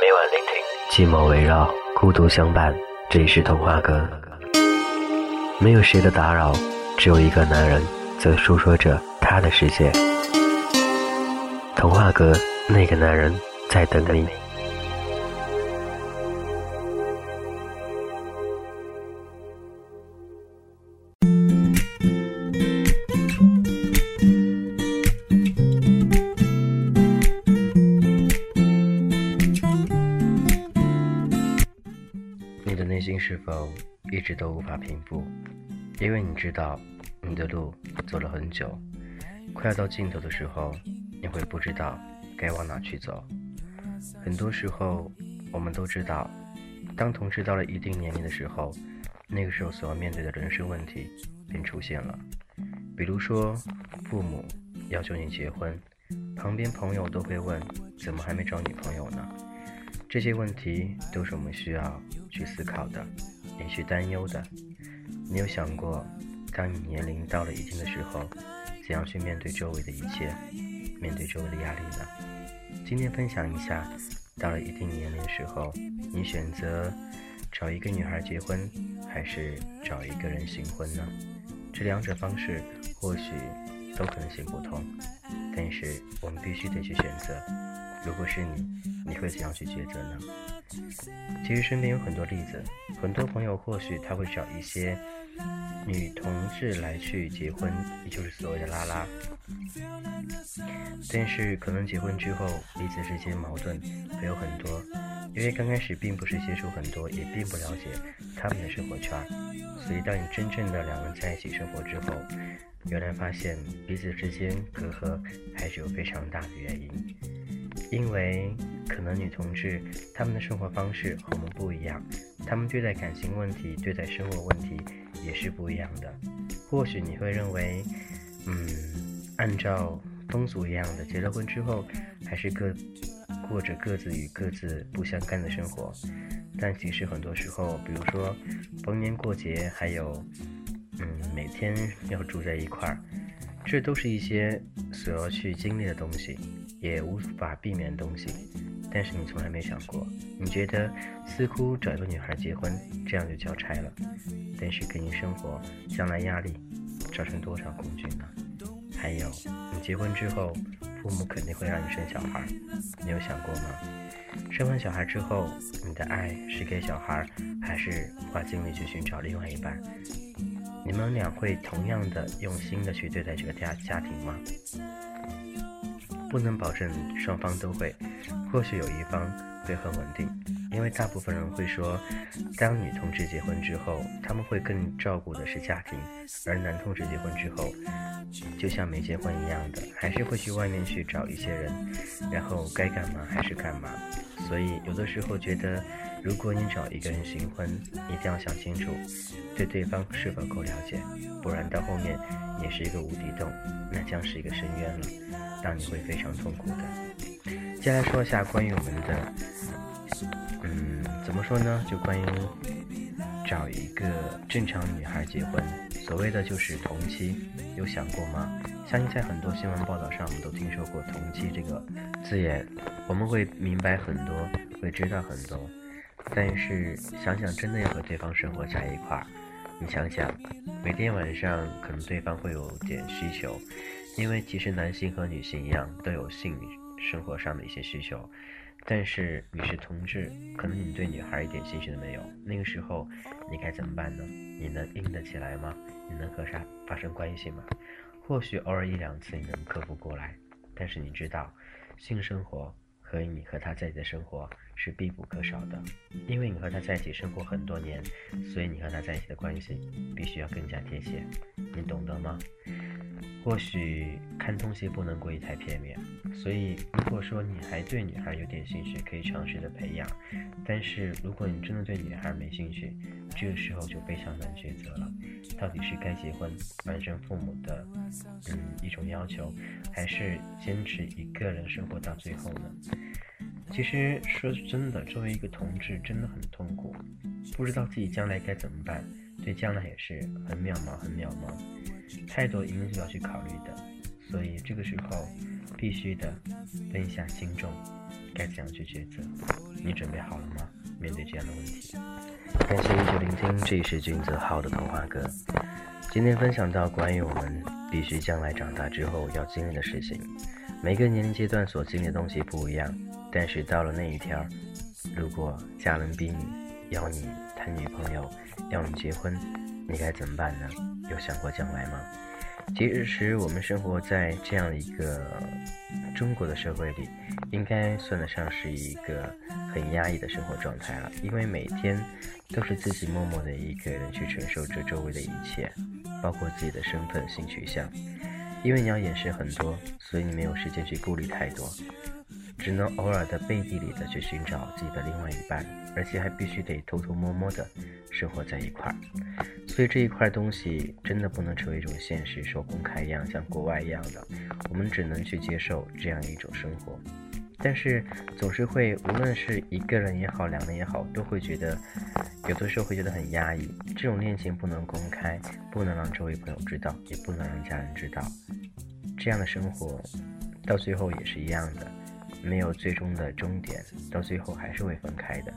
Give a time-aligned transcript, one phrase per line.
[0.00, 2.74] 每晚聆听，寂寞围绕，孤独相伴。
[3.10, 4.08] 这里是童话哥，
[5.58, 6.54] 没有谁的打扰，
[6.96, 7.82] 只有一个男人
[8.18, 9.92] 在诉说着他的世界。
[11.76, 12.32] 童话哥，
[12.66, 13.38] 那个男人
[13.68, 14.26] 在等你。
[33.20, 33.68] 是否
[34.10, 35.22] 一直都无法平复？
[36.00, 36.80] 因为你知道，
[37.20, 37.72] 你的路
[38.06, 38.76] 走了很久，
[39.52, 40.74] 快要到尽头的时候，
[41.20, 42.00] 你会不知道
[42.36, 43.22] 该往哪去走。
[44.24, 45.12] 很多时候，
[45.52, 46.28] 我们都知道，
[46.96, 48.74] 当同志到了一定年龄的时候，
[49.28, 51.10] 那个时候所要面对的人生问题
[51.46, 52.18] 便出现了。
[52.96, 53.54] 比如说，
[54.04, 54.42] 父母
[54.88, 55.78] 要求你结婚，
[56.34, 57.60] 旁边朋友都会问：
[57.98, 59.28] 怎么还没找女朋友呢？
[60.10, 63.06] 这些问题都是我们需要去思考的，
[63.60, 64.42] 也去担忧的。
[65.30, 66.04] 你有想过，
[66.52, 68.28] 当你年龄到了一定的时候，
[68.84, 70.34] 怎样去面对周围的一切，
[71.00, 72.04] 面对周围的压力呢？
[72.84, 73.88] 今天分享一下，
[74.36, 75.72] 到了一定年龄的时候，
[76.12, 76.92] 你选择
[77.52, 78.68] 找一个女孩结婚，
[79.08, 81.06] 还是找一个人行婚呢？
[81.72, 82.60] 这两者方式
[82.96, 83.30] 或许
[83.96, 84.84] 都可能行不通，
[85.54, 87.40] 但是我们必须得去选择。
[88.04, 90.18] 如果是你，你会怎样去抉择呢？
[91.46, 92.62] 其实身边有很多例子，
[93.00, 94.96] 很多朋友或许他会找一些
[95.86, 97.72] 女同志来去结婚，
[98.04, 99.06] 也就是所谓的拉拉。
[101.12, 102.46] 但是可能结婚之后，
[102.78, 103.80] 彼此之间矛盾
[104.20, 104.82] 会有很多，
[105.34, 107.90] 因为刚开始并不是接触很多，也并不了解
[108.36, 109.18] 他们的生活圈，
[109.86, 112.12] 所以当你真正的两人在一起生活之后，
[112.86, 115.20] 原来发现彼此之间隔阂
[115.56, 117.16] 还是有非常大的原因，
[117.90, 118.54] 因为
[118.88, 119.82] 可能女同志
[120.14, 122.00] 她们的生活方式和我们不一样，
[122.46, 124.80] 她们对待感情问题、对待生活问题
[125.24, 126.14] 也是不一样的。
[126.68, 127.84] 或许你会认为，
[128.46, 128.68] 嗯，
[129.36, 131.84] 按照风俗一样的，结了婚之后
[132.26, 132.74] 还是各
[133.48, 135.92] 过着各自与各自不相干的生活，
[136.58, 138.36] 但其实很多时候，比如说
[138.84, 140.24] 逢年过节，还有。
[141.02, 141.74] 嗯，每天
[142.10, 143.00] 要住在一块儿，
[143.64, 144.60] 这都是一些
[144.92, 146.36] 所要去经历的东西，
[146.80, 148.26] 也无法避免的东西。
[148.92, 150.04] 但是你从来没想过，
[150.38, 150.92] 你觉得
[151.24, 152.72] 似乎找一个女孩结婚，
[153.06, 153.92] 这样就交差了。
[154.58, 156.52] 但是给你生活将来压力
[157.14, 158.24] 造成多少恐惧呢？
[158.96, 159.30] 还有，
[159.72, 160.52] 你结婚之后，
[161.00, 162.44] 父母肯定会让你生小孩，
[163.04, 163.80] 你有想过吗？
[164.50, 165.48] 生完小孩之后，
[165.86, 167.24] 你的爱是给小孩，
[167.62, 169.80] 还是花精力去寻找另外一半？
[170.90, 174.34] 你们俩会同样的用心的去对待这个家家庭吗？
[176.28, 177.94] 不能保证双方都会，
[178.50, 179.30] 或许有一方
[179.64, 180.28] 会很稳定，
[180.72, 181.96] 因为大部分人会说，
[182.56, 185.96] 当女同志结婚之后，他们会更照顾的是家庭，
[186.44, 187.72] 而男同志结婚之后，
[188.58, 191.72] 就像没结婚一样的，还是会去外面去找一些人，
[192.32, 193.90] 然后该干嘛还是干嘛。
[194.50, 195.82] 所以有的时候觉得。
[196.22, 197.66] 如果你找一个人新婚，
[198.10, 198.90] 一定要想清楚，
[199.56, 201.00] 对对方是否够了解，
[201.42, 202.18] 不然到后面
[202.62, 203.50] 也是一个无底洞，
[203.90, 205.06] 那将是一个深渊了，
[205.64, 206.76] 让你会非常痛苦的。
[207.76, 209.32] 接下来说一下关于我们的，
[210.62, 211.82] 嗯，怎么说呢？
[211.90, 212.26] 就关于
[213.48, 214.06] 找一个
[214.46, 215.64] 正常女孩结婚，
[216.10, 217.36] 所谓的就是同期，
[217.76, 218.60] 有想过吗？
[218.84, 221.80] 相信在很多新闻报道上，我们都听说过同期这个
[222.24, 222.66] 字眼，
[223.06, 224.34] 我们会明白很多，
[224.82, 225.70] 会知道很多。
[226.34, 229.24] 但是想想，真的要和对方生活在一块儿，
[229.78, 230.28] 你想想，
[230.82, 233.56] 每天晚上可能对方会有点需求，
[234.18, 236.58] 因为其实男性和女性一样都有性
[236.98, 238.28] 生活上的一些需求。
[238.86, 243.08] 但是你是同志，可能你对女孩一点兴趣都没有，那个时候
[243.50, 244.24] 你该怎么办呢？
[244.24, 245.76] 你能硬得起来吗？
[246.08, 247.64] 你能和她发生关系吗？
[248.26, 250.34] 或许偶尔一两次你能克服过来，
[250.74, 251.52] 但是你知道，
[251.96, 252.74] 性生活。
[253.02, 255.82] 和你和她在一起的生活是必不可少的，
[256.26, 258.02] 因为你和他在一起生活很多年，
[258.52, 259.78] 所以你和他在一起的关系
[260.16, 261.24] 必须要更加贴切，
[261.74, 262.38] 你懂得吗？
[263.42, 265.98] 或许看东西不能过于太片面，
[266.34, 270.06] 所以如果说你还对女孩有点兴趣，可以尝试的培养。
[270.64, 272.94] 但是如果你真的对女孩没兴趣，
[273.34, 275.10] 这个时候就非常难抉择了，
[275.58, 277.86] 到底是该结婚完成父母的
[278.50, 279.52] 嗯一种要求，
[279.90, 282.70] 还是坚持一个人生活到最后呢？
[283.72, 286.94] 其实说真的，作为一个同志，真的很痛苦，
[287.56, 289.04] 不知道自己将来该怎么办，
[289.44, 291.54] 对将来也是很渺茫，很渺茫。
[292.26, 293.74] 太多因素要去考虑的，
[294.28, 295.28] 所以这个时候
[295.76, 296.34] 必须的
[296.92, 297.72] 分下轻重，
[298.34, 299.22] 该怎样去抉择？
[299.82, 300.68] 你准备好了吗？
[300.98, 301.96] 面对这样的问题。
[302.68, 305.24] 感谢一直聆听，这里是君泽浩的童话歌。
[306.10, 310.20] 今天分享到关于我们必须将来长大之后要经历的事情。
[310.82, 312.92] 每个年龄阶段所经历的东西不一样，
[313.32, 314.48] 但是到了那一天，
[315.16, 316.44] 如果家人逼你
[316.90, 318.28] 要你谈女朋友，
[318.70, 319.38] 要你结婚，
[319.88, 320.68] 你该怎么办呢？
[321.10, 322.00] 有想过将来吗？
[322.76, 325.42] 其实我们生活在这样一个
[326.14, 327.08] 中国的社会里，
[327.50, 329.34] 应该算得上是一个
[329.72, 332.00] 很压抑的生活状态了，因为每天
[332.50, 335.72] 都是自己默默的一个人去承受着周围的一切，
[336.22, 337.88] 包括自己的身份、性取向。
[338.62, 341.66] 因为你要掩饰很多，所以你没有时间去顾虑太多，
[342.60, 345.64] 只能偶尔的背地里的去寻找自己的另外一半，
[345.96, 347.66] 而且还必须得偷偷摸摸的
[348.10, 348.94] 生活在一块儿。
[349.66, 354.26] 所以这一块东西真的不能成为一种现实，说公开一样，像国外一样的，
[354.68, 356.98] 我们只能去接受这样一种生活。
[357.62, 358.02] 但是
[358.38, 361.76] 总是会，无论是一个人也好，两个人也好，都会觉得
[362.48, 363.68] 有的时候会觉得很压抑。
[363.94, 365.38] 这种恋情不能公开，
[365.70, 368.22] 不能让周围朋友知道，也不能让家人知道。
[369.18, 370.00] 这样的生活
[370.64, 371.92] 到最后也是一样的，
[372.42, 375.52] 没有最终的终点，到最后还是会分开的。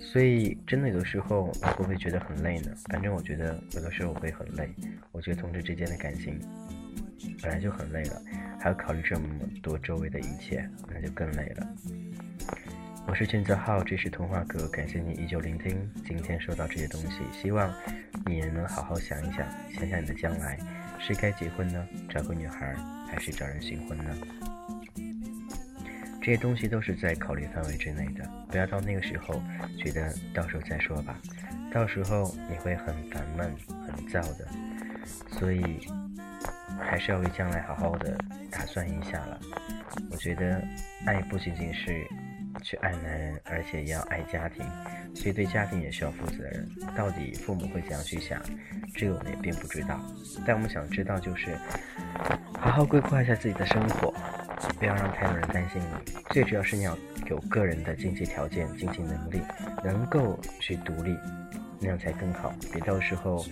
[0.00, 2.72] 所以，真的有的时候，会不会觉得很累呢？
[2.88, 4.68] 反正我觉得有的时候会很累。
[5.12, 6.40] 我觉得同志之间的感情
[7.42, 8.22] 本来就很累了，
[8.58, 9.28] 还要考虑这么
[9.62, 11.74] 多周围的一切，那就更累了。
[13.06, 15.90] 我是俊泽浩，这是童话哥，感谢你依旧聆听。
[16.06, 17.70] 今天说到这些东西，希望
[18.24, 20.58] 你也能好好想一想，想想你的将来
[20.98, 22.74] 是该结婚呢，找个女孩，
[23.08, 24.16] 还是找人新婚呢？
[26.20, 29.42] 这些东西都是在考虑范围之内的，不要到那个时候
[29.78, 31.18] 觉得到时候再说吧，
[31.72, 33.54] 到时候你会很烦闷、
[33.86, 34.46] 很躁的，
[35.30, 35.86] 所以
[36.80, 38.18] 还是要为将来好好的
[38.50, 39.40] 打算一下了。
[40.10, 40.62] 我觉得
[41.06, 42.06] 爱不仅仅是
[42.62, 44.66] 去爱男人，而且要爱家庭，
[45.14, 46.68] 所以对家庭也需要负责任。
[46.94, 48.38] 到底父母会怎样去想，
[48.94, 49.98] 这个我们也并不知道，
[50.44, 51.56] 但我们想知道就是
[52.58, 54.12] 好好规划一下自己的生活。
[54.78, 56.96] 不要让太多人担心你，最主要是你要
[57.26, 59.40] 有个人的经济条件、经济能力，
[59.84, 61.16] 能够去独立，
[61.80, 62.54] 那样才更好。
[62.72, 63.44] 别到时候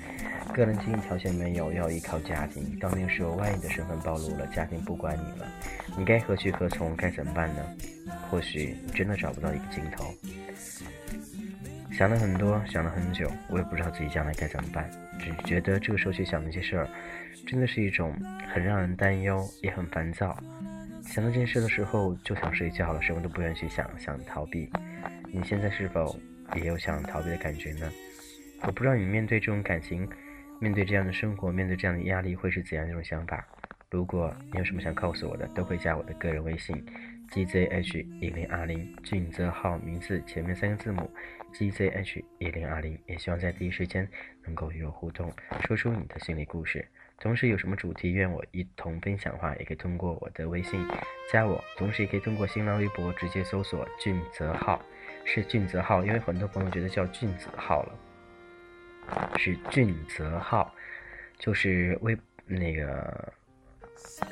[0.52, 5.46] 个人经济条件没有，要依靠家庭，到那个时候万一你的身份暴露了，家庭不管你了，
[5.96, 6.94] 你该何去何从？
[6.96, 7.62] 该怎么办呢？
[8.30, 10.12] 或许你真的找不到一个尽头。
[11.92, 16.88] 想了很多，想了很久，我也不知道自己将来该怎么办，只觉得这个时候去想那些事儿，
[17.46, 18.14] 真的是一种
[18.52, 20.36] 很让人担忧，也很烦躁。
[21.06, 24.70] 想到这件事的时候，就想睡觉了，什么都不愿意去想，想逃避。
[25.32, 26.18] 你现在是否
[26.54, 27.90] 也有想逃避的感觉呢？
[28.62, 30.06] 我不知道你面对这种感情，
[30.60, 33.46] 面对这样的生活，面对这样的压力，会是怎样一种想法？
[33.90, 36.84] 如果你有什么想告诉我的，都会加我的个人微信
[37.30, 41.10] ：gzh 一零二零，俊泽号名字前面三个字母
[41.54, 42.98] ：gzh 一零二零。
[43.06, 44.06] 也希望在第一时间
[44.44, 45.32] 能够与我互动，
[45.66, 46.86] 说出你的心理故事。
[47.18, 50.80] 同时有什么主题愿我一同分享的话，也可以通过我的微信
[51.32, 54.80] 加我，同时也可以通过新浪微博直接搜索“俊泽浩”，
[55.24, 57.98] 是俊泽浩，因为很多朋友觉得叫俊子浩了，
[59.38, 60.74] 是俊泽浩，
[61.38, 62.16] 就是微
[62.46, 63.32] 那个。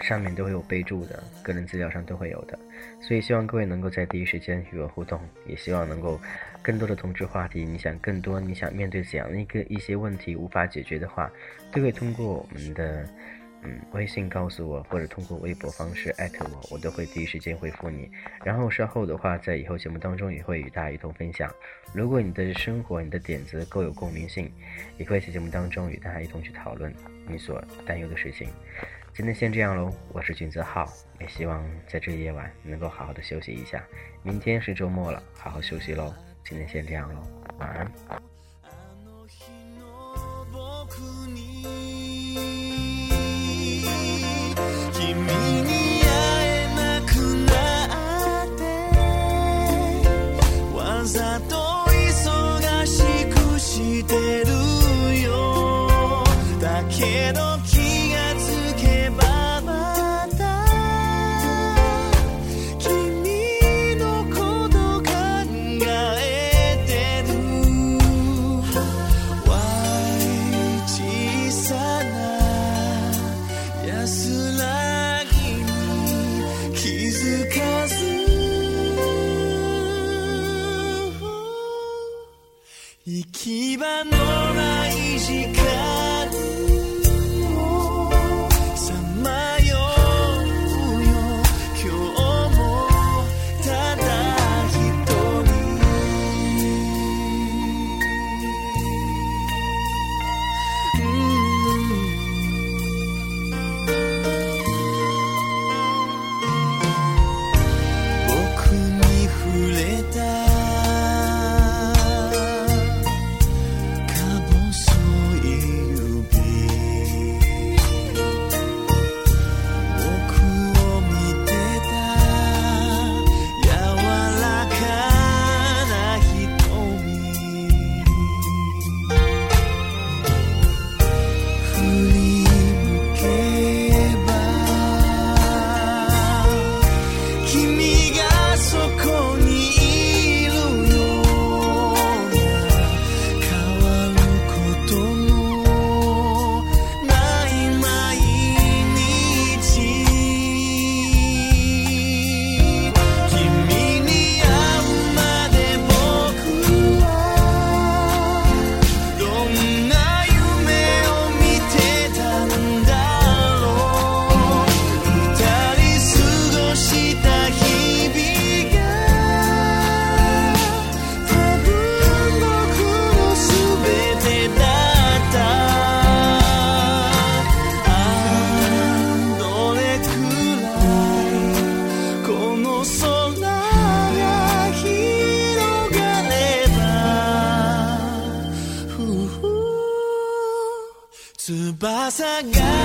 [0.01, 2.59] 上面都会有备注的，个人资料上都会有的，
[3.01, 6.21] 所以希望各位能够在第一时间与我互动，也希望能够
[6.63, 7.65] 更多的同志话题。
[7.65, 11.31] 你想更多，你想面对怎样的一个一些问题无法解决的话，
[11.73, 13.09] 都可以通过我们的
[13.63, 18.11] 嗯微信告诉我，或者通过微博方式艾特我，我都会第一时间回复你。
[18.45, 21.51] 然后稍后的话，在以后节目当中也会与大家一同分享。
[21.93, 24.51] 如果你的生活、你的点子够有共鸣性，
[24.99, 26.93] 也可以在节目当中与大家一同去讨论
[27.27, 28.49] 你所担忧的事情。
[29.17, 33.81] 今天先这样喽，我是俊泽浩，也希望在这夜晚能够好好的休息一下。
[34.25, 36.13] 明天是周末了，好好休息喽。
[36.45, 37.23] 今天先这样喽，
[37.61, 38.34] 晚安。
[191.85, 192.84] Passa a